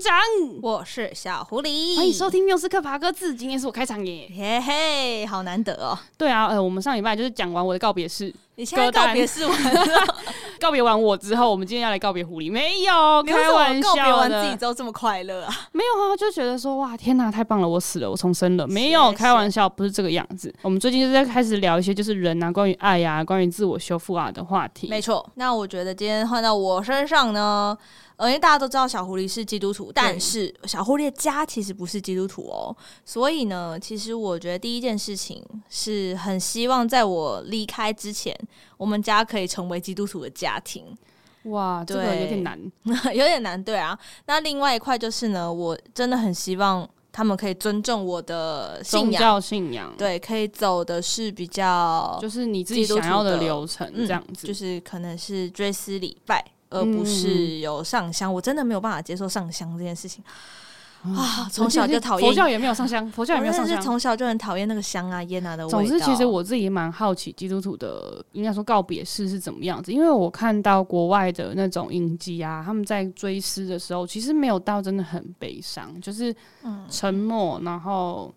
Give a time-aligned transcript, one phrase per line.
[0.00, 0.18] 我是里长，
[0.62, 3.34] 我是小狐狸，欢迎收听缪斯克爬格子。
[3.34, 5.98] 今天是我开场耶，嘿嘿，好难得哦。
[6.16, 10.16] 对啊，呃，我们上礼拜就是讲完我的告别式，你现在告别是完了，
[10.60, 15.54] 告别完我之后，我们今天要来告别狐狸，没有开玩笑的，告别完自己之后这么快乐啊？
[15.72, 20.54] 没有啊，就觉得说哇，天哪，太棒了，我死了，我重生了，没有开玩笑，不是这个样子。
[20.60, 24.88] 我们最近就在开始聊一些就是人啊，关于爱呀、啊，关于自我修复啊的话题。
[24.88, 27.74] 没错，那我觉得今天换到我身上呢。
[28.16, 32.76] 呃，因为大家都知道小狐狸是基督徒，但是小狐狸的家其实不是基督徒哦。
[33.02, 38.38] 所以呢，其实我觉得第一件事情是很希望在我离开之前，
[38.76, 40.84] 我们家可以成为基督徒的家庭。
[41.44, 42.60] 哇，这个有点难，
[43.14, 43.98] 有点难，对啊。
[44.26, 56.44] 那另外一块就是呢，我真的很希望他们可以尊重我的信仰，信仰，对，可以走的是比较就是你自己想要的流程，这样子，嗯，就是可能是追思礼拜。
[56.72, 60.22] 而不是有上香，我真的没有办法接受上香这件事情
[61.02, 61.48] 啊！
[61.50, 65.78] 从小就讨厌，佛教也没有上香，佛教也没有上香，从小就很讨厌那个香啊、烟啊的味道。
[65.78, 76.34] 总之，其实我自己也蛮好奇基督徒的，应该说告别式是怎么样子，因为我看到国外的那种影集啊，他们在追思的时候，其实没有到真的很悲伤，就是
[76.88, 78.34] 沉默，然后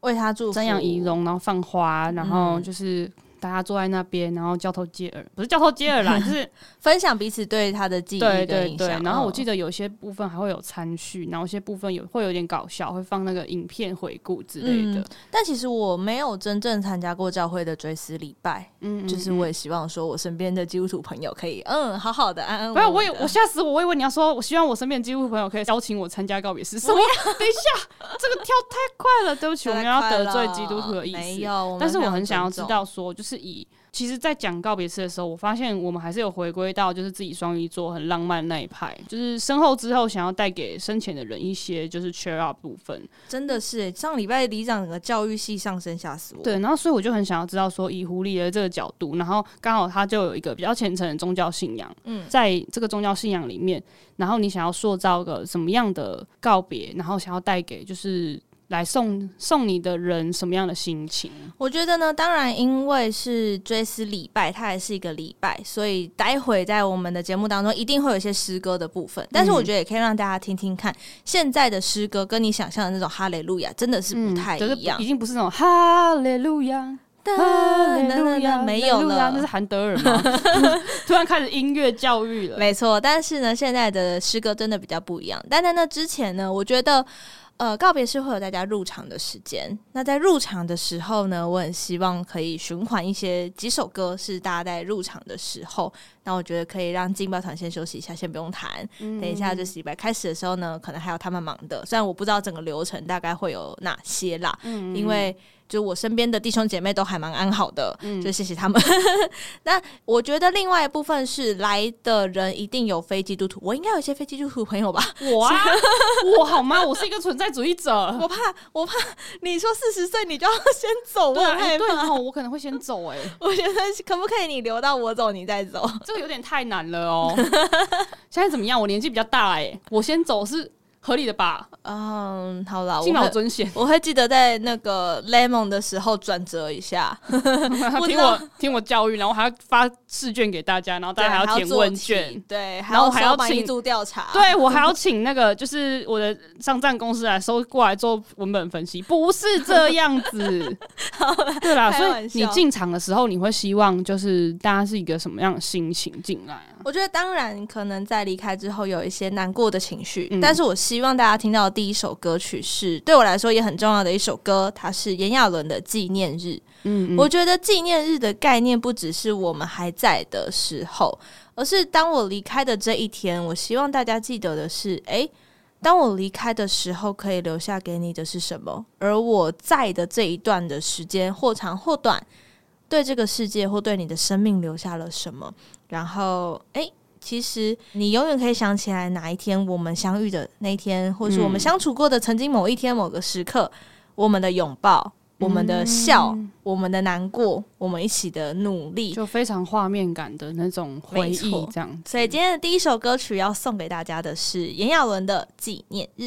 [0.00, 3.10] 为他祝福、瞻仰遗容，然后放花，然后就是。
[3.40, 6.48] 大家坐在那边，然后交头接耳，不是交头接耳啦， 就是
[6.80, 8.44] 分享彼此对他的记忆的。
[8.44, 15.00] 对对对，然后我记得有些部分还会有参叙，然后有些部分有会有点搞笑，会放那个影片回顾之类的。
[15.00, 23.12] 嗯，但其实我没有真正参加过教会的追思礼拜，嗯，嗯，嗯，就是我也希望说我身边的基督徒朋友可以，嗯，好好的安安稳稳的。
[23.12, 26.78] 不是，我我吓死我，我以为你要说，我希望我身边的基督徒朋友可以邀请我参加告别式。
[26.78, 26.94] 什么？
[27.38, 27.86] 等一下，
[28.18, 31.18] 这个跳太快了，对不起，我们要得罪基督徒的意思。
[31.18, 33.66] 没有，但是我很想要知道说，就是以。
[33.92, 43.02] 其实，在讲告别式的时候，我发现我们还是有回归到就是自己双鱼座很浪漫的那一派，就是身后之后想要带给生前的人一些就是 cheer up 部分。
[43.26, 46.42] 真的是，上礼拜里长整个教育系上升吓死我。
[46.44, 53.82] 对，然后所以我就很想要知道说，以狐狸的这个角度，然后刚好他就有一个比较虔诚的宗教信仰，嗯，在这个宗教信仰里面，
[54.16, 58.38] 然后你想要塑造个什么样的告别，然后想要带给就是。
[58.68, 61.30] 来送送你的人什么样的心情？
[61.56, 69.24] 我觉得呢，当然因为是追思礼拜，它还是一个礼拜，所以待会在我们的节目当中一定会有一些诗歌的部分。
[69.30, 70.92] 但是我觉得也可以让大家听听看，
[71.24, 80.20] 现在的诗歌跟你想象的那种哈雷路亚真的是不太一样，已经不是那种哈雷路亚，哈利路亚没有了，那是韩德尔吗？
[81.06, 83.00] 突然开始音乐教育了，没错。
[83.00, 85.40] 但是呢，现在的诗歌真的比较不一样。
[85.48, 87.06] 但在那之前呢，我觉得。
[87.58, 89.78] 呃，告别式会有大家入场的时间。
[89.92, 95.92] 那在入场的时候呢，我很希望可以循环一些几首歌，是大家在入场的时候。
[96.24, 98.86] 那我觉得可以让劲爆团先休息一下，先不用弹。
[99.00, 101.84] 嗯、等一下就是礼拜开始的时候呢，可能还有他们忙的。
[101.86, 105.36] 虽然我不知道整个流程大概会有哪些啦，嗯、因为。
[105.68, 108.80] 就我身边的弟兄姐妹都还蛮安好的，嗯，就谢谢他们。
[109.64, 115.02] 那我觉得另外一部分是来的人一定有非基督徒，我应该有一些非基督徒朋友吧？
[115.32, 115.64] 我啊，
[116.38, 116.82] 我好吗？
[116.82, 118.36] 我是一个存在主义者，我怕
[118.72, 118.94] 我怕
[119.42, 123.72] 你说四十岁你就要先走，对，对，然后我可能会先走，哎， 我觉得
[124.06, 125.90] 可不可以你留到我走你再走？
[126.04, 127.34] 这个有点太难了哦。
[128.30, 128.80] 现在怎么样？
[128.80, 130.70] 我年纪比较大，哎，我先走是。
[131.06, 137.16] 合理的吧，嗯，好了，敬老尊贤，我会记得在那个 Lemon 的时候转折一下，
[138.04, 150.76] 听我听我教育，然后还要发试卷给大家，然后大家还要填问卷，对，然后还要请做调查，对我还要请那个就是我的上站公司来收过来做文本分析，不是这样子，
[151.62, 156.75] 对啦，所以你进场的时候，你会希望就是大家是一个什么样的心情进来啊？
[156.86, 166.46] 我觉得当然可能在离开之后有一些难过的情绪，嗯、但是我希希望大家听到的第一首歌曲是对我来说也很重要的一首歌，它是炎亚纶的《纪念日》。
[166.84, 171.18] 嗯，嗯，我觉得纪念日的概念不只是我们还在的时候，
[171.56, 175.28] 而是当我离开的这一天，我希望大家记得的是，诶，
[175.82, 178.86] 当我离开的时候，可以留下给你的是什么？
[179.00, 182.24] 而我在的这一段的时间，或长或短，
[182.88, 185.52] 对这个世界或对你的生命留下了什么？
[185.88, 186.90] 然后，哎。
[187.18, 193.68] 其实你永远可以想起来哪一天我们相遇的那一天，或是我们相处过的曾经某一天某个时刻，
[194.14, 202.00] 我们的拥抱、我们的笑、嗯、我们的难过、我们一起的努力，就非常画面感的那种回忆，这样。
[202.06, 206.24] 所以今天的第一首歌曲要送给大家的是炎亚纶的《纪念日》。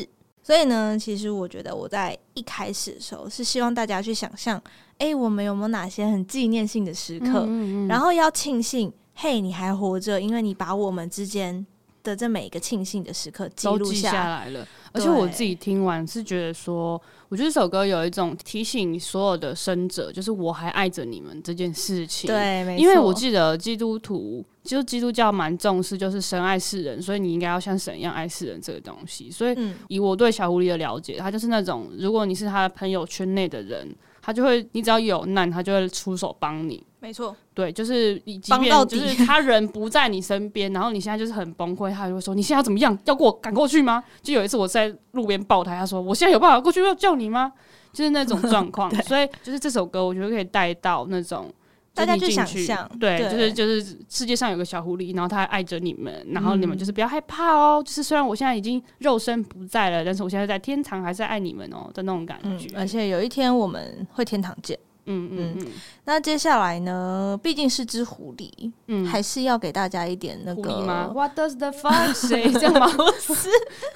[0.50, 4.60] 所以呢，其实我觉得我在一开始的时候是希望大家去想象，
[4.98, 8.92] 哎，我们有没有哪些很纪念性的时刻，嗯嗯嗯，然后要庆幸。
[9.14, 11.64] 嘿你还活着，因为你把我们之间
[12.02, 14.68] 的的这每一个庆幸的时刻记录下，下来了。
[14.92, 22.28] 而且我自己听完是觉得说，我觉得这首歌有一种提醒所有的生者，就是我还爱着你们这件事情。
[22.28, 22.82] 对，没错。
[22.82, 24.44] 因为我记得基督徒，
[24.78, 29.32] 就基督教蛮重视，就是神爱世人，所以你应该要像神一样爱世人这个东西。
[29.32, 29.58] 所以，
[29.88, 33.96] 以我对小狐狸的了解，他就是那种，如果你是他的朋友圈内的人。
[34.22, 36.86] 他就会，你只要有难，他就会出手帮你。
[37.00, 42.96] 没错，对，就是即便就是 他人不在你身边，然后你现在就是很崩溃，他就会说：“你现在要怎么样？
[43.06, 47.52] 要过我赶过去吗？”就有一次我在路边抱他，他说：“我现在有办法过去要叫你吗？”
[47.92, 48.94] 就是那种状况。
[49.04, 51.52] 所以就是这首歌，我觉得可以带到那种。
[52.00, 57.82] 大家就想象，对，就是就是世界上有个小狐狸，然后他还爱着你们，然后你们就是不要害怕哦。
[57.82, 62.68] 嗯、就是虽然我现在已经肉身不在了，但是我现在在天堂还是爱你们哦的那种感觉。
[62.74, 64.80] 嗯、而且有一天我们会天堂见。
[65.12, 65.68] 嗯嗯嗯。
[66.06, 67.40] 那接下来呢？
[67.42, 70.70] 毕竟是只狐狸，嗯，还是要给大家一点那个。
[71.14, 72.52] What does the fox say？
[72.54, 72.88] 这样吗？
[72.96, 73.50] 不是。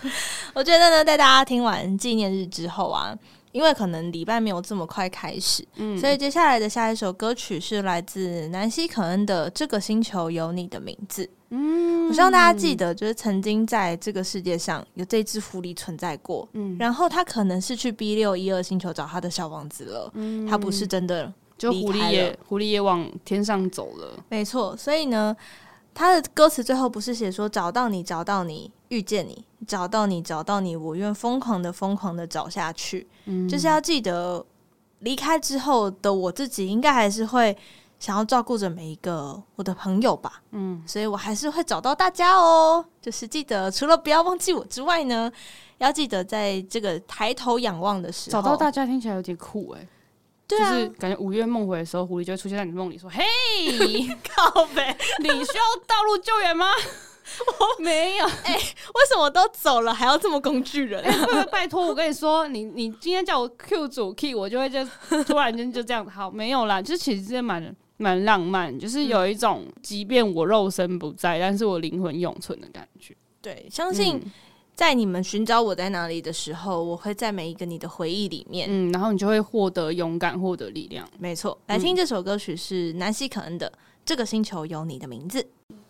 [0.54, 3.16] 我觉得呢，在大家听完纪念日之后啊。
[3.54, 11.24] 因为可能礼拜没有这么快开始，嗯，所以接下来的下一首歌曲是来自南希可恩的《这个星球有你的名字》。
[11.52, 25.36] 嗯，我希望大家记得，就是曾经在这个世界上有这只狐狸存在过，嗯，然后他可能是去 B 六一二星球找他的小王子了，嗯，他不是真的，就狐狸也狐狸也往天上走了，没错，所以呢。
[25.96, 33.08] 他的歌词最后不是写说找到你，找到你，遇见你，找到你，找到你，我愿疯狂的疯狂的找下去。
[33.26, 34.46] 嗯，就是要记得
[35.00, 37.58] 离开之后的我自己，应该还是会
[38.00, 40.44] 想要照顾着每一个我的朋友吧。
[40.52, 42.86] 嗯，所以我还是会找到大家哦。
[43.02, 45.32] 就是记得除了不要忘记我之外呢，
[45.80, 49.88] 要记得在这个抬头仰望的时候，找到大家听起来有点酷哎。
[50.46, 53.26] 就是感觉五月梦回的时候，狐狸就会出现在你梦里，说： “嘿，
[54.30, 56.68] 靠北，你需要道路救援吗？”
[57.60, 58.26] 我 没有。
[58.46, 61.04] 哎、欸，为什么都走了还要这么工具人？
[61.04, 64.86] 欸、拜托，我跟你说，你你今天叫我 Q 主 key，我就会就
[65.26, 66.06] 突然间就这样。
[66.06, 73.16] 好，没有啦，就是其实真的蛮蛮浪漫，就是有一种即便我肉身不在，但是我灵魂永存的感觉。
[73.42, 74.18] 对，相信。
[74.18, 74.32] 嗯
[74.76, 81.08] 在你们寻找我在哪里的时候，我会在每一个你的回忆里面，嗯，然后你就会获得勇敢，获得力量。
[81.20, 83.70] 没错，来听这首歌曲是南希可恩的
[84.04, 85.40] 《这个星球有你的名字》。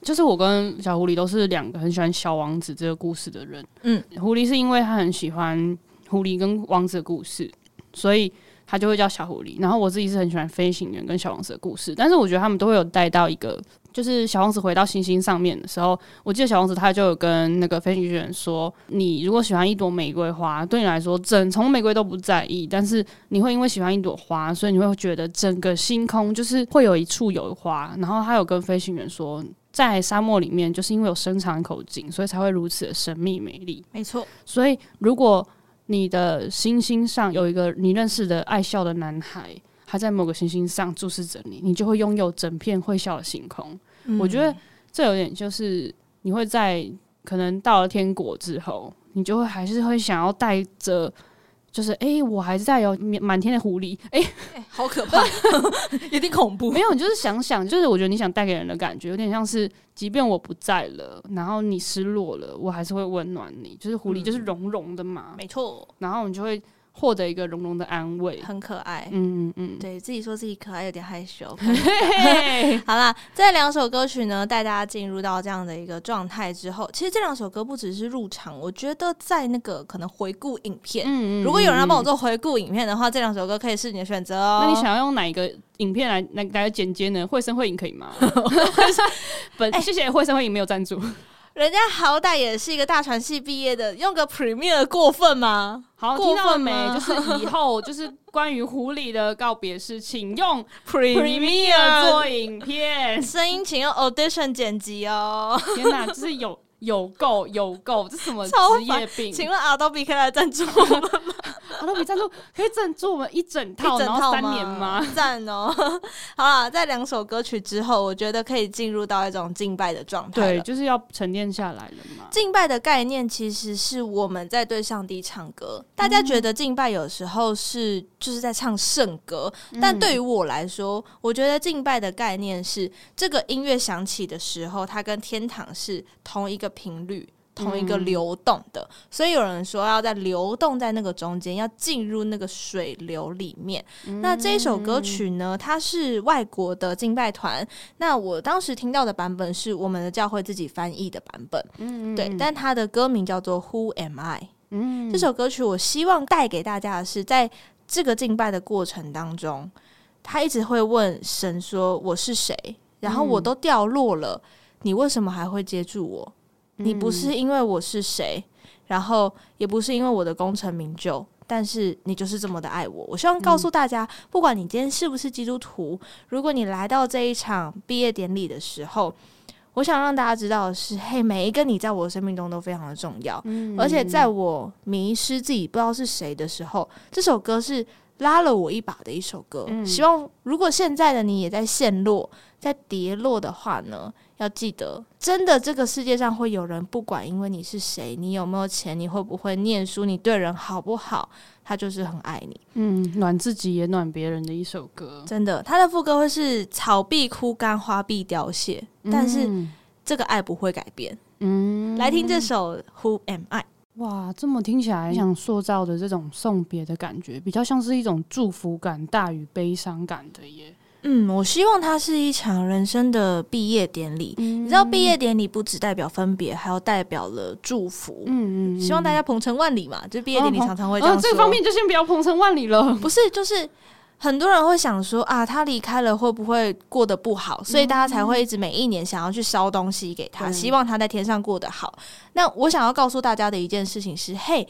[0.04, 3.66] 就是我跟小狐狸都是两个很喜欢小王子这个故事的人。
[3.84, 5.78] 嗯，狐狸是因为他很喜欢
[6.10, 7.50] 狐狸跟王子的故事，
[7.94, 8.32] 所以
[8.68, 9.60] 他就会叫小狐狸。
[9.60, 13.60] 然后我自己是很喜欢飞行员跟小王子的故事，但是我觉得他们都会有带到一个。
[13.94, 33.84] 就是小王子回到星星上面的时候，我记得小王子他就有跟那个飞行员说：“你如果喜欢一朵玫瑰花，对你来说整丛玫瑰都不在意，但是你会因为喜欢一朵花，所以你会觉得整个星空就是会有一处有花。”然后他有跟飞行员说，在沙漠里面，就是因为有深长一口井，所以才会如此的神秘美丽。
[33.92, 35.46] 没错，所以如果
[35.88, 39.54] 你的星星上有一个你认识的爱笑的男孩。
[39.86, 43.80] 他在某个行星上注视着你，你就会拥有整片会笑的星空。
[44.06, 44.56] 嗯、我觉得
[44.92, 46.84] 这有点就是你会在
[47.24, 51.14] 可能到了天国之后，你就会还是会想要带着，
[51.74, 55.22] 就是哎、欸，我还是在有满天的狐狸，哎、欸欸，好可怕，
[56.12, 56.72] 有点恐怖。
[56.72, 63.76] 没有，你就是想想，就是我觉得你想带给人的感觉，有点像是，即便我不在了，然后你失落了，我还是会温暖你。
[63.80, 65.86] 就是狐狸就是绒绒的嘛，嗯、没错。
[65.98, 66.62] 然后你就会。
[66.96, 69.08] 获得一个融融的安慰，很可爱。
[69.12, 71.48] 嗯嗯嗯，对自己说自己可爱，有点害羞。
[72.86, 84.62] 好啦，这两首歌曲呢，带大家进入到这样的一个状态之后，其实这两首歌不只是入场，我觉得在那个可能回顾影片，嗯嗯，如果有人要帮我做回顾影片的话，这两首歌可以是你的选择哦。
[84.64, 87.28] 那你想要用哪一个影片来来来剪接呢？
[87.28, 88.14] 绘声绘影可以吗？
[89.58, 91.02] 本谢谢绘声绘影没有赞助。
[91.54, 95.84] 人家好歹也是一个大传系毕业的，用个 Premiere 过分吗？
[95.96, 96.72] 好，听到了没？
[96.96, 105.62] 就是以后就是关于狐狸的告别式，请用 Premiere 做影片，声音请用 Audition 剪辑哦。
[105.76, 108.54] 天哪，就是有有够有够，这什么职
[108.86, 109.32] 业病？
[109.32, 111.33] 请问 Adobe 可以来赞助我们吗？
[111.84, 115.06] 阿多比赞助可以赞助我们一整套，一整套然后三年吗？
[115.14, 115.74] 赞哦！
[116.38, 120.42] 好了，在两首歌曲之后，我觉得可以进入到一种敬拜的状态。
[120.42, 122.26] 对，就是要沉淀下来了嘛。
[122.32, 125.84] 敬拜的概念其实是我们在对上帝唱歌。
[125.94, 137.28] 大家觉得敬拜有时候是就是在唱圣歌，嗯、但对于我来说，我觉得敬拜的概念是这个音乐响起的时候，它跟天堂是同一个频率。
[137.56, 143.84] 同一个流动的，嗯、所以有人说要在流动在那个中间，要进入那个水流里面。
[144.08, 147.66] 嗯、那这一首歌曲呢，它是外国的敬拜团。
[147.98, 152.36] 那我当时听到的版本是我们的教会自己翻译的版本，嗯，对。
[152.38, 154.50] 但它的歌名叫做 Who Am I？
[154.72, 157.50] 嗯，这首歌曲我希望带给大家的是，在
[157.88, 159.70] 这个敬拜的过程当中，
[160.24, 162.56] 他一直会问神说：“我是谁？”
[163.00, 164.42] 然后我都掉落了，
[164.82, 166.34] 你为什么还会接住我？
[166.78, 168.44] 你不是因为我是谁，
[168.88, 173.06] 然后也不是因为我的功成名就，但是你就是这么的爱我。
[173.08, 176.00] 我希望告诉大家，不管你今天是不是基督徒，
[176.30, 179.14] 如果你来到这一场毕业典礼的时候，
[179.76, 183.44] 我想让大家知道的是，嘿，每一个你在我的生命中都非常的重要。
[183.78, 187.86] 而且在我迷失自己不知道是谁的时候，这首歌是
[188.20, 189.68] 拉了我一把的一首歌。
[189.84, 201.28] 希望如果现在的你也在陷落，在跌落的话呢，要记得，真的这个世界上会有人不管，因为你是谁，你有没有钱，你会不会念书，你对人好不好，
[201.64, 202.62] 他就是很爱你。
[202.74, 205.64] 嗯，暖自己也暖别人的一首歌，真的。
[205.64, 209.50] 他的副歌会是草必枯干，花必凋谢，但是
[210.06, 211.18] 这个爱不会改变。
[211.40, 213.66] 嗯，来听这首 Who Am I？
[213.96, 220.76] 哇，这么听起来想塑造的这种送别的感觉，比较像是一种祝福感大于悲伤感的耶。
[221.04, 224.34] 嗯，我希望它是一场人生的毕业典礼。
[224.38, 228.24] 嗯、你知道，毕业典礼不只代表分别，还有代表了祝福。
[228.26, 231.20] 嗯嗯，希望大家鹏程万里嘛，就毕业典礼常常会这样说。
[231.20, 232.94] 哦，这方面就先不要鹏程万里了。
[232.96, 233.70] 不是，就是
[234.18, 237.62] 很多人会想说啊，他离开了会不会过得不好？
[237.64, 241.94] 所以大家才会一直每一年想要去烧东西给他，嗯、希望他在天上过得好。
[242.34, 244.68] 那我想要告诉大家的一件事情是：嘿，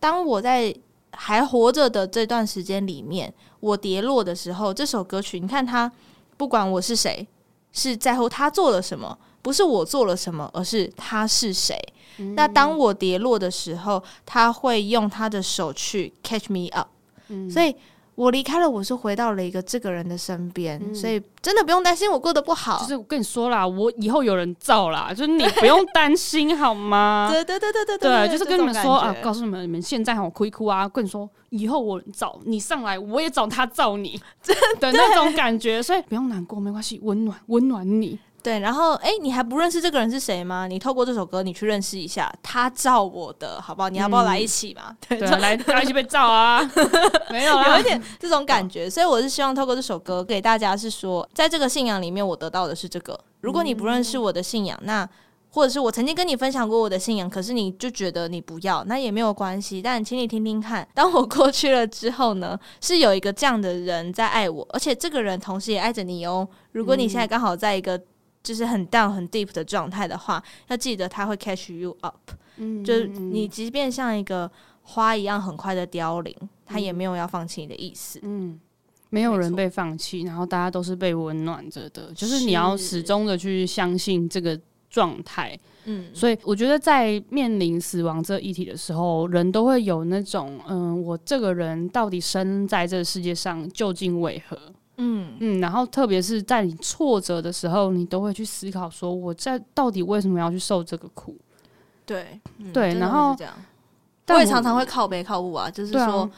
[0.00, 0.74] 当我在。
[1.16, 5.90] 还活着的这段时间里面，我跌落的时候，这首歌曲，你看他，
[6.36, 7.26] 不管我是谁，
[7.72, 11.78] 是在乎他做了什么，不是我做了什么，而是他是谁。
[12.18, 16.88] 嗯、那当我跌落的时候，他会用他的手去 catch me up，
[17.28, 17.74] 嗯、所以。
[18.14, 22.78] 我离开了，我是回到了一个这个人的身边，嗯、所以真的不用担心我过得不好。
[22.80, 27.28] 就是我跟你说啦，我以后有人造啦，就是你不用担心好吗？
[27.32, 38.18] 对对对对对对，就是跟你们说啊，告诉你们，你们现在好哭一哭啊，跟你说以后我找你上来，我也找他造你， 真的那种感觉，所以不用难过，没关系，温暖温暖你。
[38.44, 40.66] 对，然后哎，你还不认识这个人是谁吗？
[40.66, 43.88] 你透过这首歌，你去认识一下，他照我的好不好？
[43.88, 44.94] 你要不要来一起嘛？
[45.08, 46.60] 对，来，来一起被照啊！
[47.32, 53.18] 没有，有一点这种感觉，所以我是希望透过这首歌给大家是说，在这个信仰里面，我得到的是这个。
[53.40, 55.08] 如果你不认识我的信仰，那
[55.48, 59.80] 或者是我曾经跟你分享过我的信仰，可是你就觉得你不要，那也没有关系。
[59.80, 66.46] 但请你听听看，当我过去了之后呢，是有一个这样的人在爱我，而且这个人同时也爱着你哦。
[66.72, 67.98] 如果你现在刚好在一个
[68.44, 72.30] 就是很 down 很 deep 的状态的话，要记得他会 catch you up。
[72.58, 74.48] 嗯，就是你即便像一个
[74.82, 78.20] 花一样很快的凋零，嗯、他也没有要放弃你的意思。
[78.22, 78.60] 嗯，
[79.08, 82.12] 没有人被放弃，然后大家都是被温暖着的。
[82.12, 85.58] 就是你要始终的去相信这个状态。
[85.86, 94.58] 嗯，所以我觉得在面临死亡这一题的时候，人都会有那种，嗯，我这个人到底生在这个世界上究竟为何？
[94.96, 101.36] 嗯嗯，然后特别是在你挫折的时候，你都会去思考说，我在到底为什么要去受这个苦？
[102.06, 103.36] 对、嗯、对，然后
[104.28, 106.30] 我也常常会靠北靠物啊，就是说，啊、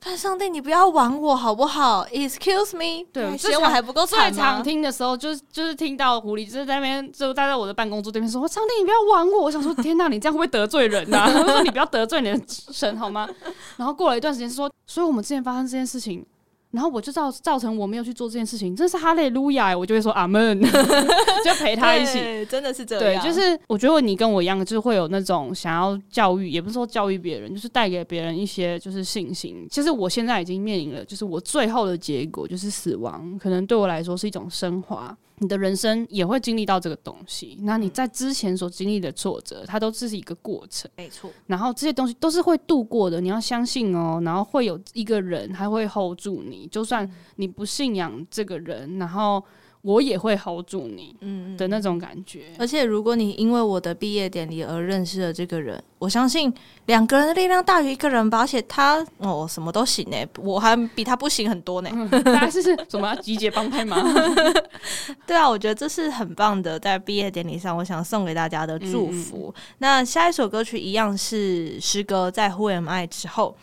[0.00, 4.30] 看上帝，你不要玩我好不好？Excuse me，对，嫌我还不够惨吗？
[4.30, 13.28] 最常听的时候，就是就是听到狐狸就是在那边就待在我的办公桌对面说：“上帝，你不要玩我！”我想说：“天哪，你这样会不会得罪人呐、啊？” 他说：“你不要得罪你的神好吗？”
[13.78, 16.26] 然后过了一段时间说：“所以我们之前发生这件事情。”
[16.72, 20.60] 然后我就造造成我没有去做这件事情，真是哈利路亚，我就会说阿门，
[21.44, 23.22] 就陪他一起，真的是这样。
[23.22, 29.66] 对，就是我觉得你跟我一样，就是会有那种想要教育，也不是说教育别人，就是带给别人一些就是信心。
[29.70, 35.16] 其实我现在已经面临了，就是我最后的结果就是死亡，可能对我来说是一种升华。
[35.38, 41.30] 你的人生也会经历到这个东西，那你在之前所经历的挫折，它都只是一个过程，没错。
[41.46, 44.20] 然后这些东西都是会度过的，你要相信哦。
[44.24, 49.42] 然后会有一个人还会 hold 住你，就算你不信仰这个人，然后。
[49.82, 52.46] 我也会 hold 住你，嗯的那种感觉。
[52.58, 56.52] 而且，如果你因为我的毕业典礼而认识了这个人，我相信
[56.86, 58.38] 两个人的力量大于一个人吧。
[58.38, 61.90] 而且他哦，什么都行呢，我还比他不行很多呢。
[62.24, 64.00] 大家是什么要集结帮派吗？
[65.26, 69.52] 对啊，我觉得这是很棒的，在毕业典礼上，我想送给大家的祝福。
[69.56, 73.56] 嗯、那下一首歌曲一样是诗歌，在 Who Am I 之后。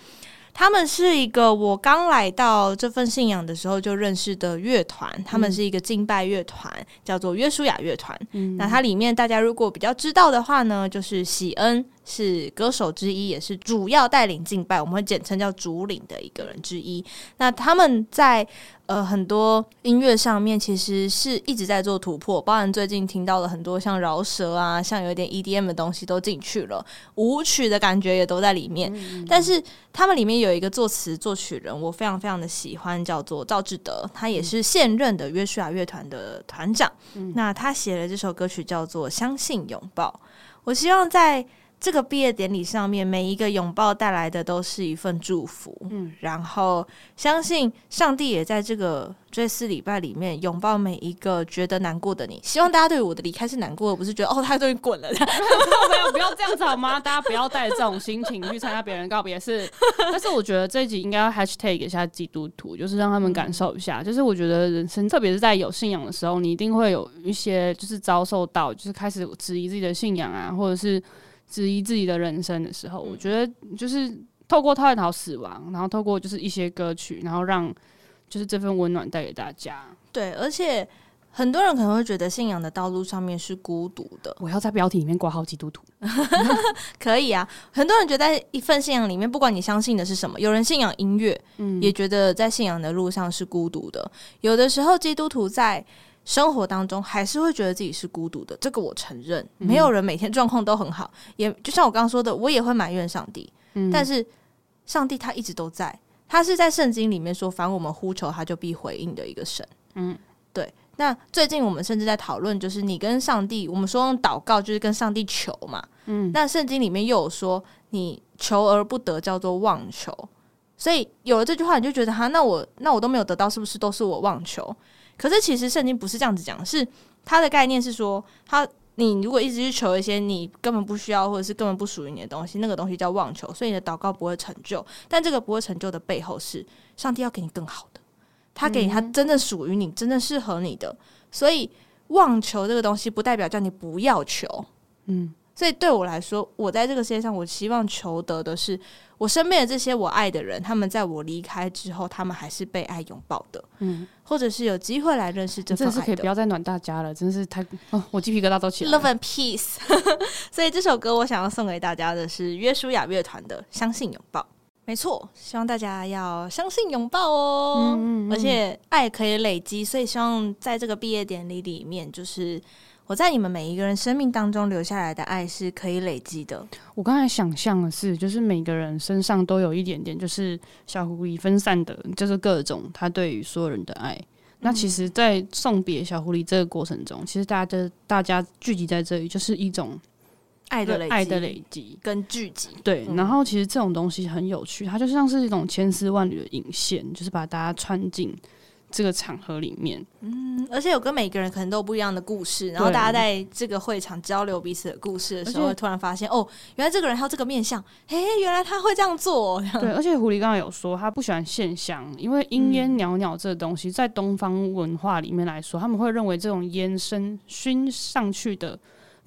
[0.60, 6.70] 他们是一个我刚来到这份信仰的时候就认识的乐团，他们是一个敬拜乐团，
[7.02, 8.20] 叫做约书亚乐团。
[8.34, 17.02] 嗯，那它里面大家如果比较知道的话呢，就是喜恩是歌手之一，也是主要带领敬拜，我们会简称叫主领的一个人之一。
[17.38, 18.46] 那他们在
[18.88, 26.86] 呃很多音乐上面其实是一直在做突破，包含最近听到了很多像饶舌啊，像有点 EDM 的东西都进去了，
[27.16, 28.92] 舞曲的感觉也都在里面。
[28.94, 29.64] 嗯，但是
[29.94, 30.50] 他们里面有。
[30.50, 36.92] 有一个作词作曲人，我非常非常的喜欢，叫做赵志德，他也是现任的约书亚乐团的团长。
[37.14, 40.20] 嗯，那他写了这首歌曲叫做《相信拥抱》，
[40.64, 41.46] 我希望在。
[41.80, 45.74] 这个毕业典礼上面，每一个拥抱带来的都是一份祝福。
[45.90, 52.38] 嗯，然后相信上帝也在这个追思礼拜里面拥抱每一个觉得难过的你。
[52.44, 55.08] 希望大家对我的离开是难过的，不是觉得哦，他终于滚了。
[55.90, 57.00] 没有，不要这样子好吗？
[57.00, 59.66] 大家不要带着这种心情去参加别人告别式。
[60.12, 64.04] 但是我觉得这一集应该要 hashtag 一下基督徒，就是让他们感受一下。
[64.04, 71.02] 就是我觉得人生，特别是在有信仰的时候，你一定会有一些就是遭受到，就是开始质疑自己的信仰啊，或者是。
[71.50, 74.16] 质疑自己的人生的时候，我觉得就是
[74.48, 77.74] 透过探讨死亡，然后透过就是一些歌曲，然后让
[78.30, 79.84] 就是这份温暖带给大家。
[80.12, 80.88] 对，而且
[81.32, 84.36] 很多人可能会觉得信仰的道路上面是孤独的。
[84.40, 85.84] 我要在标题里面挂号基督徒，
[87.00, 87.48] 可以啊。
[87.72, 94.12] 很多人觉得在一份信仰里面，不管你相信的是什么，有人信仰音乐，嗯，也觉得在信仰的路上是孤独的。
[94.42, 95.86] 有的时候，基督徒在
[96.26, 99.48] 生活当中还是会觉得自己是孤独的，这个我承认。
[99.58, 103.52] 没有人每天状况都很好，也就像我刚刚说的，我也会埋怨上帝。
[103.74, 104.26] 嗯，但是
[104.86, 109.68] 上帝他一直都在，他是在圣经里面说，凡我们呼求，他就必回应的一个神。
[109.96, 110.18] 嗯，
[110.54, 110.72] 对。
[110.98, 115.82] 那最近我们甚至在讨论，就是你跟上帝，我们说用祷告就是跟上帝求嘛。
[116.08, 120.14] 嗯，那圣经里面又有说，你求而不得叫做妄求，
[120.76, 124.76] 所以有了这句话，你就觉得哈，那我那我都没有得到，是不是都是我妄求？
[125.20, 126.88] 可是其实圣经不是这样子讲，是
[127.26, 134.84] 它的概念是说，他你如果一直去求一些你根本不需要或者是根本不属于你的东西，那个东西叫妄求，所以你的祷告不会成就。
[135.10, 138.00] 但这个不会成就的背后是上帝要给你更好的，
[138.56, 140.96] 他给你他真正属于你、真正适合你的。
[141.30, 141.70] 所以
[142.08, 144.66] 妄求这个东西不代表叫你不要求，
[145.06, 145.34] 嗯。
[145.60, 148.80] 所以对我来说，我在这个世界上，我希望求得的是
[149.18, 155.92] 我身边的这些我爱的人，他们在我离开之后，他们还是被爱拥抱的，嗯，或者是有机会来认识这份爱的。
[155.92, 158.98] 真的是可以不要再暖大家了，真是太哦，我鸡皮疙瘩都起来了。
[158.98, 159.76] Love and Peace。
[160.50, 164.40] 所以这首歌我想要送给大家的是约书亚乐团的《相信拥抱》。
[164.86, 172.62] 没错，希望大家要相信拥抱哦，嗯嗯嗯，而且爱可以累积，所以希望在这个毕业典礼里面，就是。
[173.10, 176.64] 我在你们每一个人生命当中留下来的爱是可以累积的。
[176.94, 184.14] 我刚才想象的是，就是每个人身上都有一点点，就是小狐狸分散的，就是各种他对于所有人的爱。
[184.14, 184.26] 嗯、
[184.60, 190.00] 那其实，在送别小狐狸这个过程中，其实大家的大家聚集在这里，就是一种
[190.68, 192.70] 爱的累积，爱的累积跟聚集。
[192.84, 198.32] 对，然后其实这种东西很有趣，它就像是一种千丝万缕的引线，就是把大家穿进。
[198.92, 209.62] 这个场合里面，嗯，而且有跟每个人可能都有不一样的故事，然后大家在这个会场交流彼此的故事的时候，会突然发现哦，原来这个人还有这个面相，嘿，原来他会这样做。
[209.80, 218.78] 对，而且狐狸刚刚有说他不喜欢现象，因为阴烟袅袅这个东西，在东方文化里面来说，他们会认为这种烟熏熏上去的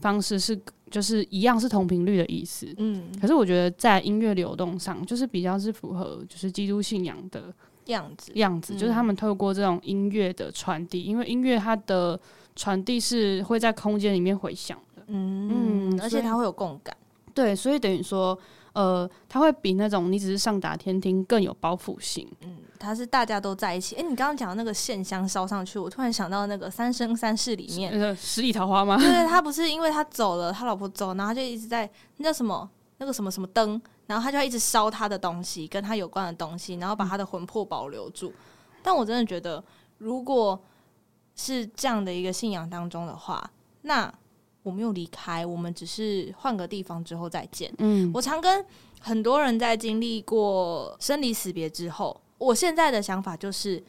[0.01, 0.59] 方式是
[0.91, 2.67] 就是一样是同频率的意思。
[2.79, 7.55] 嗯，可是我觉得在音乐流动上，就是比较是符合就是基督信仰的。
[7.87, 12.19] 样子，样子就是他们透过这种音乐的传递，嗯、因为音乐它的
[12.55, 16.97] 传递是会在空间里面回响的，嗯，嗯，而且它会有共感，
[17.35, 18.39] 对，所以等于说，
[18.73, 23.97] 呃，它会比那种你只是上达天听更有包袱性，嗯，它是大家都在一起。
[23.97, 28.97] 哎、欸，你刚刚讲的那个线香烧上去，我突然想到那个《三生三世》里面，呃，十里桃花吗？
[28.97, 32.69] 对，他不是因为他走了，他老婆走，然后他就一直在那叫什么
[33.03, 33.83] 那个什么什么灯。
[34.07, 38.29] 然后他就要一直烧他的东西，跟他有关的东西，然后把他的魂魄保留住。
[38.29, 39.63] 嗯、但我真的觉得，
[39.99, 40.61] 如果
[41.35, 43.51] 是这样的一个信仰当中的话，
[43.83, 44.13] 那
[44.63, 47.73] 我没有离开，我们只是换个地方之后再见。
[47.79, 48.65] 嗯，我常跟
[49.01, 53.83] 很多人在经历过生离死别之后，我现在的想法就是，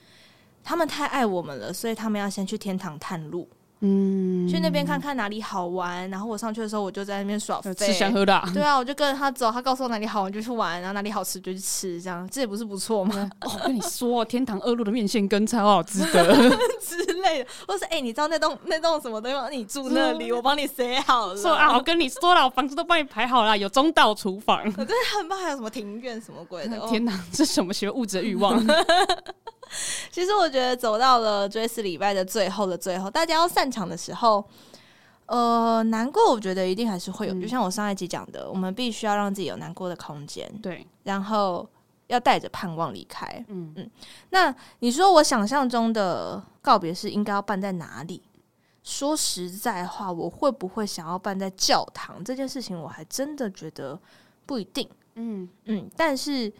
[0.64, 3.50] 他们太爱我们了，所以他们要先去天堂探路。
[3.86, 6.10] 嗯，去那边看看哪里好玩。
[6.10, 8.42] 然后我上去的时候，我就在那边耍废，吃香喝辣。
[8.54, 13.30] 对啊，我就跟着他走，他告诉我哪里好玩就去玩，然后哪里好吃就去吃，这样这也不是不错吗？
[13.42, 16.50] 哦，我跟你说，天堂二路的面线羹超好吃的
[16.82, 17.50] 之类的。
[17.68, 19.52] 或是哎、欸，你知道那栋那栋什么地方？
[19.52, 21.38] 你住那里， 我帮你写好了。
[21.38, 25.44] 说啊，我跟你说了，我房子都帮你排好了，有中道厨房，我真的很怕。
[25.44, 26.80] 还有什么庭院什么鬼的？
[26.88, 28.58] 天哪，这什么学物质的欲望？
[30.12, 34.44] 其实我觉得走到了追思礼拜的最后的最后，大家要散场的时候，
[35.26, 37.34] 呃，难过，我觉得一定还是会有。
[37.34, 41.68] 嗯、就像我上一集讲的，我们必须要让自己有难过的空间，对，然后
[42.08, 43.26] 要带着盼望离开。
[43.48, 43.90] 嗯嗯。
[44.30, 48.22] 那你说我想象中的告别是应该要办在哪里？
[48.84, 54.00] 说实在话，我会不会想要办在教堂这件事情，我还真的觉得
[54.46, 54.88] 不一定。
[55.16, 56.52] 嗯嗯，但是。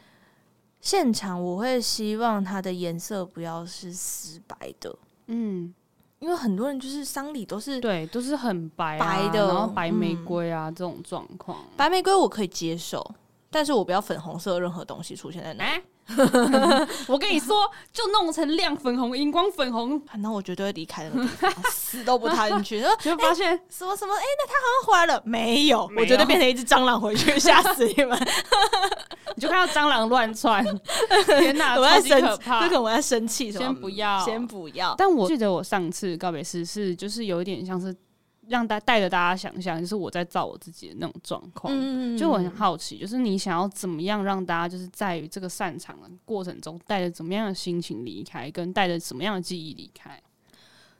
[0.84, 4.94] 现场我会希望它的颜色不要是死白的，
[5.28, 5.74] 嗯，
[6.20, 13.02] 因为很多人就是丧礼都是对，都是很白、啊、白的，然后白玫瑰啊、嗯、这种状况，白玫瑰我可以接受，
[13.50, 15.64] 但是我不要粉红色任何东西出现在那。
[15.64, 15.82] 欸
[17.08, 22.82] 我跟你说，就弄成亮粉红、荧光粉红，那我绝对会离开那个地方，死都不踏进去。
[23.00, 28.20] 就发现、欸、什么什么，哎、欸，那他好像回来了，没有，我绝对变成一只蟑螂回去，吓死你们！
[29.36, 30.64] 你就看到蟑螂乱窜，
[31.26, 32.64] 天哪，超级可怕！
[32.64, 34.94] 这个我在生气，先不要，先不要。
[34.98, 37.96] 但我记得我上次告别式是，就是有一点像是。
[38.48, 41.74] 让大带着大家想象，就是我在造我自己的那种状况。
[41.76, 50.22] 嗯，就我很好奇，就是你想要怎么样让大家就是在于这个散场的过程中，带着怎么样的心情离开，跟带着什么样的记忆离开？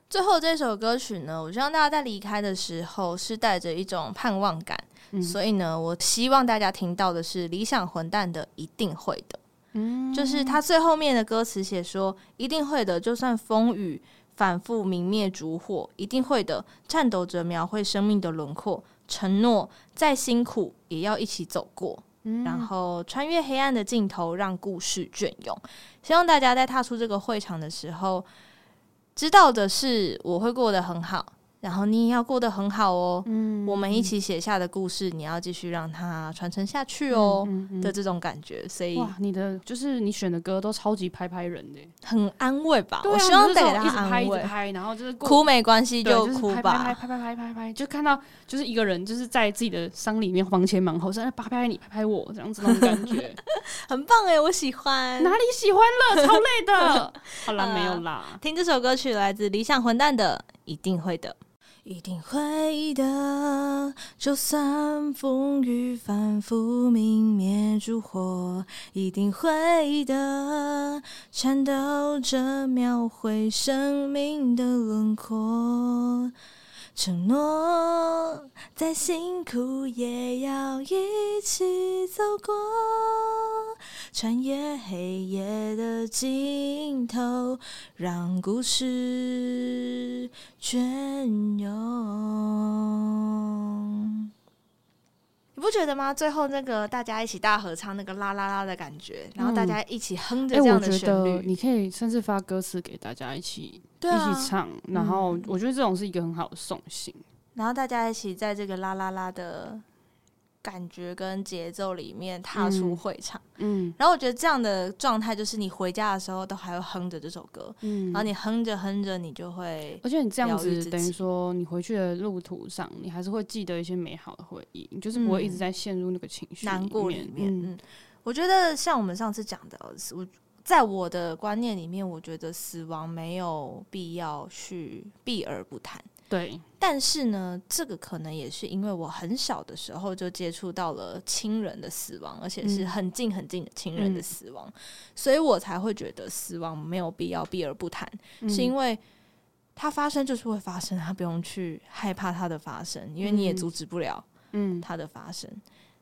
[0.08, 4.78] 最后这首歌曲呢，我希望大家在离开的时候是带着一种盼望感。
[5.10, 9.38] 嗯，所以呢，我希望大家听到的是理想混蛋的《一定会的》。
[9.72, 14.00] 嗯，就是他最后面的歌词写说：“一定会的，就算风雨。”
[14.36, 16.64] 反复明灭烛火，一定会的。
[16.88, 21.98] 颤抖着描绘生命的轮廓，承诺再辛苦也要一起走过。
[22.26, 25.56] 嗯、然后穿越黑暗的尽头，让故事隽永。
[26.02, 28.24] 希望大家在踏出这个会场的时候，
[29.14, 31.33] 知道的是我会过得很好。
[31.64, 43.00] 然后你也要过得很好哦，嗯，我们一起写下的故事，你要继续让它传承下去哦，嗯嗯嗯、的这种感觉，所以哇，你的就是你选的歌都超级拍拍人的，很安慰吧？
[43.06, 53.34] 我希望带给他安慰，一直拍，一直拍，然后就是哭没关系就哭吧，拍拍拍拍拍拍拍，就看到就是一个人就是在自己的伤里面忙前忙后，在拍拍你，拍拍我这样子那种感觉，
[53.88, 55.80] 很棒哎，我喜欢，哪里喜欢
[56.14, 56.26] 了？
[56.26, 57.12] 超累的，
[57.46, 61.34] 好啦，没有啦，听这首歌曲来自理想混蛋的，一定会的。
[61.84, 76.32] 一定会的，就算风雨反复，明灭烛火，一定会的，颤抖着描绘生命的轮廓。
[76.94, 82.54] 承诺再辛苦也要一起走过，
[84.12, 87.58] 穿越黑夜的尽头，
[87.96, 90.30] 让故事
[90.60, 91.74] 隽永。
[95.64, 96.12] 你不觉得吗？
[96.12, 103.80] 最后那个大家一起大合唱那个啦啦啦的感觉，然后大家一起哼着这样的旋律，嗯欸、你可以甚至发歌词给大家一起。
[104.04, 107.14] 一起唱，然后我觉得这种是一个很好的送行，
[107.54, 109.80] 然后大家一起在这个啦啦啦的
[110.64, 127.78] 感觉跟节奏里面踏出会场，嗯，然后我觉得这样的状态就是你回家的时候都还会哼着这首歌，嗯，然后你哼着哼着你就会，而且你这样子等于说你回去的路途上你还是会记得一些美好的回忆，你就是不会一直在陷入那个情绪难过里面，嗯，
[128.22, 129.78] 我觉得像我们上次讲的，
[130.16, 130.26] 我。
[130.64, 136.02] 在我的观念里面，我觉得死亡没有必要去避而不谈。
[136.28, 144.80] 对，但是呢，这个可能也是因为我很小的时候就接触到了亲人的死亡，而且是很近很近的亲人的死亡，嗯，
[145.14, 148.10] 所以我才会觉得死亡没有必要避而不谈，
[148.40, 148.98] 嗯，是因为
[149.74, 155.48] 它发生就是会发生，它不用去害怕它的发生，因为你也阻止不了，嗯，它的发生。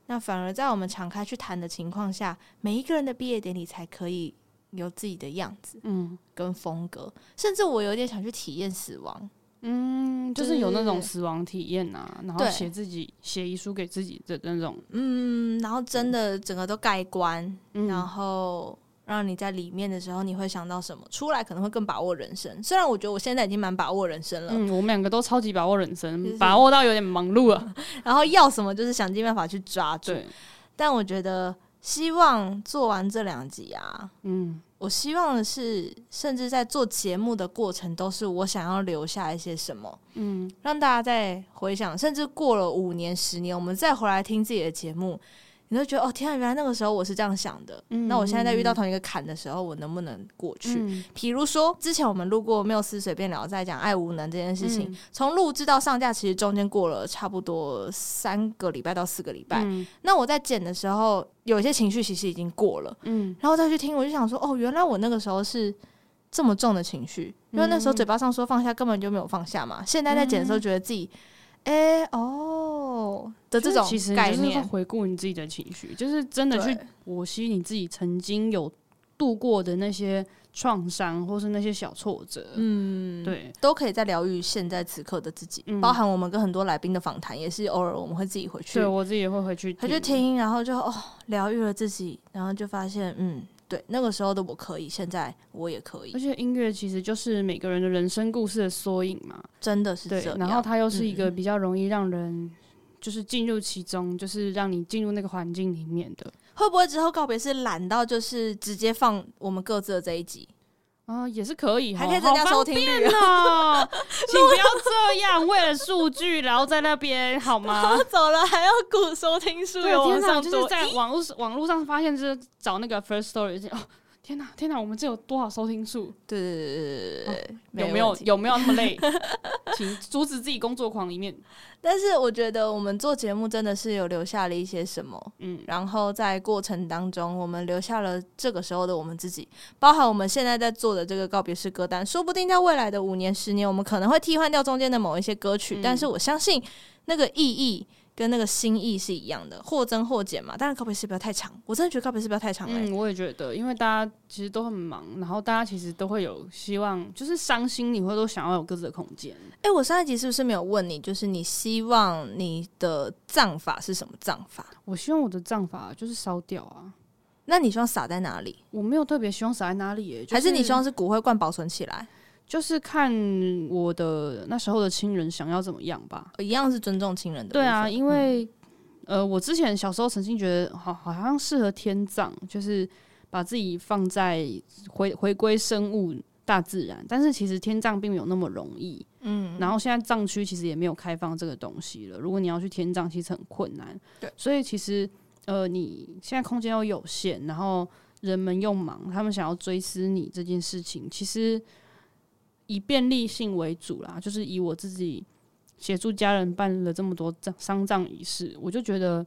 [0.06, 4.34] 那反而在我们敞开去谈的情况下，每一个人的毕业典礼才可以。
[4.74, 9.28] 有自己的样子，嗯，跟风格，甚至我有点想去体验死亡，
[9.62, 17.44] 嗯，就是有那种死亡体验啊，然后写自己写遗书给自己的那种，嗯，然后真的整个都盖棺，
[17.74, 21.04] 嗯，然后让你在里面的时候，你会想到什么？
[21.10, 22.62] 出来可能会更把握人生。
[22.62, 30.12] 虽然我觉得我现在已经蛮把握人生了，嗯，我们两个都超级把握人生，就是、把握到有点忙碌了， 然后要什么就是想尽办法去抓住。
[30.76, 31.54] 但我觉得。
[31.84, 45.20] 希望做完这两集啊，嗯，我希望的是，甚至在做节目的过程，都是我想要留下一些什么，嗯，让大家再回想，甚至过了五年、十年，我们再回来听自己的节目。
[45.72, 47.82] 你就觉得哦天啊，原来那个时候我是这样想的。
[47.88, 50.74] 嗯、那我现在在遇到同一个坎的时候，我能不能过去？
[50.78, 59.62] 嗯、比如说，之前我们录过《缪斯随便聊》在讲爱无能这件事情，从录制到上架，其实中间过了差不多三个礼拜到四个礼拜。
[59.64, 62.94] 嗯、那我在剪的时候，有一些情绪其实已经过了。
[63.04, 65.74] 嗯，然后再去听，我就想说，哦，原来我那个时候是
[66.30, 69.82] 这么重的情绪，因为那时候嘴巴上说放下，根本就没有放下嘛。
[69.86, 71.08] 现在在剪的时候，觉得自己。
[71.64, 78.70] 哎、欸、哦的这种其实就是回顾你自己的情绪，就是真的去剖析你自己曾经有
[79.16, 82.46] 度过的那些创伤，或是那些小挫折。
[82.54, 88.80] 嗯，对，都可以在疗愈现在此刻的自己，嗯、包含我们跟很多来宾的访谈，也是偶尔我们会自己回去。
[88.80, 90.92] 对，我自己也会回去，回去听，然后就哦
[91.26, 93.42] 疗愈了自己，然后就发现嗯。
[93.72, 96.12] 对，那个时候的我可以，现在我也可以。
[96.12, 100.36] 而且音乐其实就是每个人的人生故事的缩影嘛，真的是这样。
[100.36, 102.50] 对，然后它又是一个比较容易让人
[103.00, 106.30] 就是进入其中，嗯、就是让你进入那个环境里面的。
[106.54, 110.46] 会不会之后告别是懒到就是直接放我们各自的这一集？
[111.06, 113.88] 啊，也是可以，还可以增加收听率哦。
[114.28, 117.98] 请不要这样，为了数据，然后在那边好吗？
[118.08, 123.78] 走了还要顾收听数，有往上就是在网络网络上发现，就是找那个 First Story 哦。
[124.22, 124.80] 天哪，天哪！
[124.80, 126.14] 我们这有多少收听数？
[126.28, 127.34] 对对对对对
[127.74, 128.96] 对，有没有有没有那么累？
[129.76, 131.34] 请阻止自己工作狂一面。
[131.80, 139.48] 但是我觉得我们做节目真的是有留下了一些什么，嗯，然后在过程当中，我们留下了这个时候的我们自己，
[139.80, 146.62] 包含我们现在在做的这个告别式歌单，说不定在未来的五年、十年，我们可能会替换掉中间的某一些歌曲，嗯、但是我相信
[147.06, 147.84] 那个意义。
[148.22, 150.56] 跟那个心意是一样的，或增或减嘛。
[150.56, 152.88] 当然告别式不要太长，我真的觉得告别式不要太长，欸。
[152.88, 159.36] 嗯，我也觉得，因为大家其实都很忙，然后大家其实都会有希望，就是伤心，你会都想要有各自的空间。
[159.56, 164.64] 哎，欸，我上一集是不是没有问你，就是你希望你的葬法是什么葬法？
[164.84, 166.94] 我希望我的葬法就是烧掉啊。
[167.46, 168.56] 那你希望撒在哪里？
[168.70, 172.06] 我没有特别希望撒在哪里，欸，就是，还是你希望是骨灰罐保存起来？
[172.52, 173.10] 就是看
[173.70, 177.54] 我的那时候的亲人想要怎么样吧，一样是尊重亲人的。
[177.54, 178.44] 对啊，因为、
[179.06, 182.86] 嗯、呃，我之前小时候曾经觉得好好像适合天葬，就是
[183.30, 184.46] 把自己放在
[184.90, 187.02] 回回归生物大自然。
[187.08, 189.58] 但是其实天葬并没有那么容易，嗯。
[189.58, 192.18] 然后现在藏区其实也没有开放这个东西了。
[192.18, 193.98] 如果你要去天葬，其实很困难。
[194.20, 195.08] 对，所以其实
[195.46, 197.88] 呃，你现在空间又有限，然后
[198.20, 201.58] 人们又忙，他们想要追思你这件事情，其实。
[202.66, 205.24] 以便利性为主啦，就是以我自己
[205.78, 209.26] 协助家人办了这么多葬丧葬仪式，我就觉得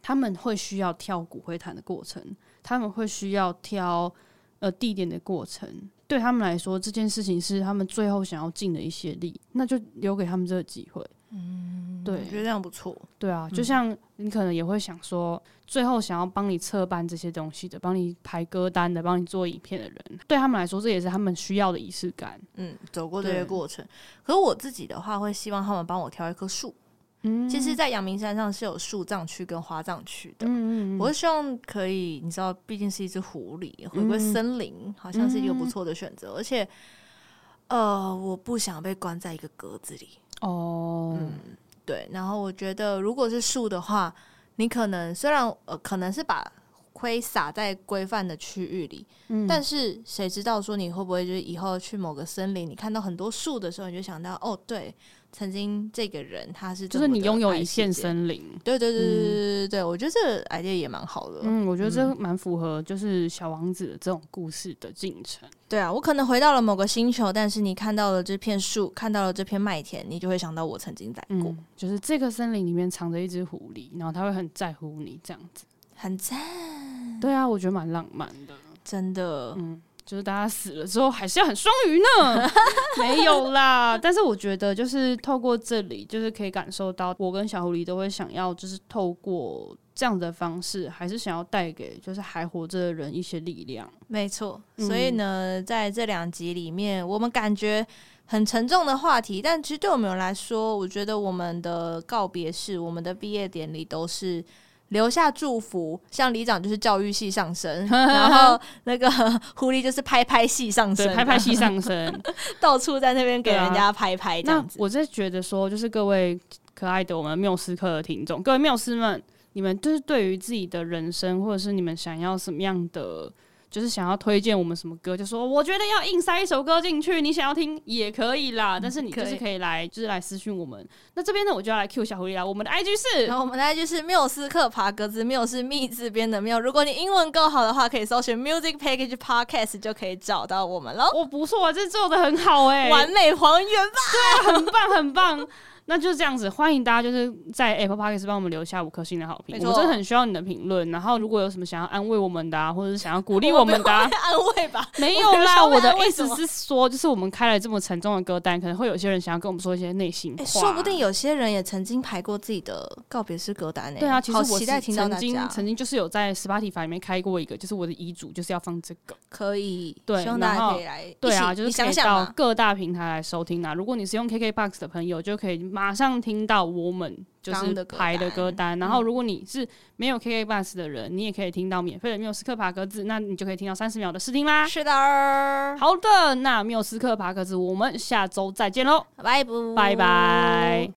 [0.00, 2.22] 他们会需要跳骨灰坛的过程，
[2.62, 4.12] 他们会需要挑
[4.60, 5.68] 呃地点的过程，
[6.06, 11.04] 对他们来说这件事情是他们最后想要尽的一些力，那就留给他们这个机会。
[11.30, 12.96] 嗯，对，我觉得这样不错。
[13.18, 22.40] 对啊，就像你可能也会想说，最后想要帮你策办这些东西的，帮你排歌单的，帮你做影片的人，对他们来说，这也是他们需要的仪式感。
[22.54, 23.84] 嗯，走过这些过程。
[24.22, 26.74] 可是我自己的话，会希望他们帮我挑一棵树。
[27.22, 30.46] 嗯，其实，在阳明山上是有树葬区跟花葬区的。
[30.46, 36.34] 嗯嗯，我是希望可以，你知道，毕竟是一只狐狸，回归森林，嗯、好像是一个不错的选择。
[36.34, 36.68] 而且，
[37.66, 40.10] 呃，我不想被关在一个格子里。
[40.42, 41.32] 哦，嗯，
[41.86, 44.14] 对，然后我觉得，如果是树的话，
[44.56, 46.44] 你可能虽然呃，可能是把
[46.92, 54.94] 灰撒在规范的区域里，嗯，但是谁知道说你会不会就是以后去某个森林，你看到很多树的时候，你就想到哦，对。
[55.36, 61.40] 曾经这个人他是就是你拥有一片森林，对对对对对对对，我觉得这个 idea 也蛮好的。
[61.42, 65.46] 嗯，我觉得这蛮符合就是小王子的这种故事的进程。
[65.68, 71.50] 对啊，我可能回到了某个星球，但是你看到了这片树，看到了这片麦田，你就会想到我曾经在过。
[71.50, 76.40] 嗯，就是这个森林里面藏着一只狐狸，然后他会很在乎你这样子，很赞。
[77.20, 79.54] 对啊，我觉得蛮浪漫的，真的。
[79.58, 79.82] 嗯。
[80.06, 82.48] 就是大家死了之后还是要很双鱼呢？
[82.98, 83.98] 没有啦。
[83.98, 93.92] 但是我觉得就是透过这里，就是可以感受到我跟小狐狸都会想要，就是透过这样的方式，还是想要带给就是还活着的人一些力量。
[94.06, 94.62] 没错。
[94.78, 97.84] 所以呢，嗯、在这两集里面，我们感觉
[98.26, 104.44] 很沉重的话题，但其实对我们来说，我觉得我们的告别式、我们的毕业典礼都是。
[104.88, 109.10] 留下祝福，像里长就是教育系上升， 然后那个
[109.56, 112.22] 狐狸就是拍拍系上升，拍拍系上升，
[112.60, 114.76] 到处在那边给人家拍拍这样子。
[114.78, 116.38] 那我是觉得说，就是各位
[116.74, 119.20] 可爱的我们缪斯课的听众，各位缪斯们，
[119.54, 123.32] 你们就是对于自己的人生，或者是你们想要什么样的
[123.70, 128.78] 就是想要推荐我们什么歌，就说我觉得要硬塞一首歌进去，你想要听也可以啦。
[128.80, 130.86] 但是你就是可以来，就是来私讯我们。
[131.14, 132.44] 那这边呢，我就要来 Q 小狐狸啦。
[132.44, 136.58] 我们的 IG 是，然后我们的 IG 是缪斯克爬格子，缪是密字边的缪。
[136.58, 141.10] 如果你英文够好的话，可以搜寻 Music Package Podcast 就可以找到我们了。
[141.14, 143.98] 我不错，这做的很好哎、欸，完美还原吧？
[144.44, 145.48] 对，很棒，很棒。
[145.88, 150.90] 那就是这样子，欢迎大家就是在 Apple Podcast 帮我们留下五颗星的好评，我们真的很需要你的评论。
[150.90, 155.64] 然后如果有什么想要安慰我们的，啊，或者是想要鼓励我们的，啊，安慰吧， 没有啦。
[155.64, 160.60] 我的意思是说，就是我们开了这么沉重的歌单，可能会有些人想要跟我们说一些内心话，欸。
[160.60, 164.00] 说不定有些人也曾经排过自己的告别式歌单呢，欸。
[164.00, 173.72] 对啊，其实我期待听到曾经曾经就是有在 Spotify 里面开过一个，就是我的遗嘱就是要放这个，可以对，希望大家可以来，对啊，就是可以到各大平台来收听啊。
[173.72, 176.64] 如果你是用 KKBOX 的朋友，就可以马上听到。
[176.64, 184.66] 我们就是排的歌单，然后如果你是没有 KK Bus 的人，你也可以听到免费的缪斯克爬格子，那你就可以听到三十秒的试听啦。
[184.66, 184.90] 是的，
[185.78, 190.92] 好的，那缪斯克爬格子，我们下周再见喽，拜拜，拜拜。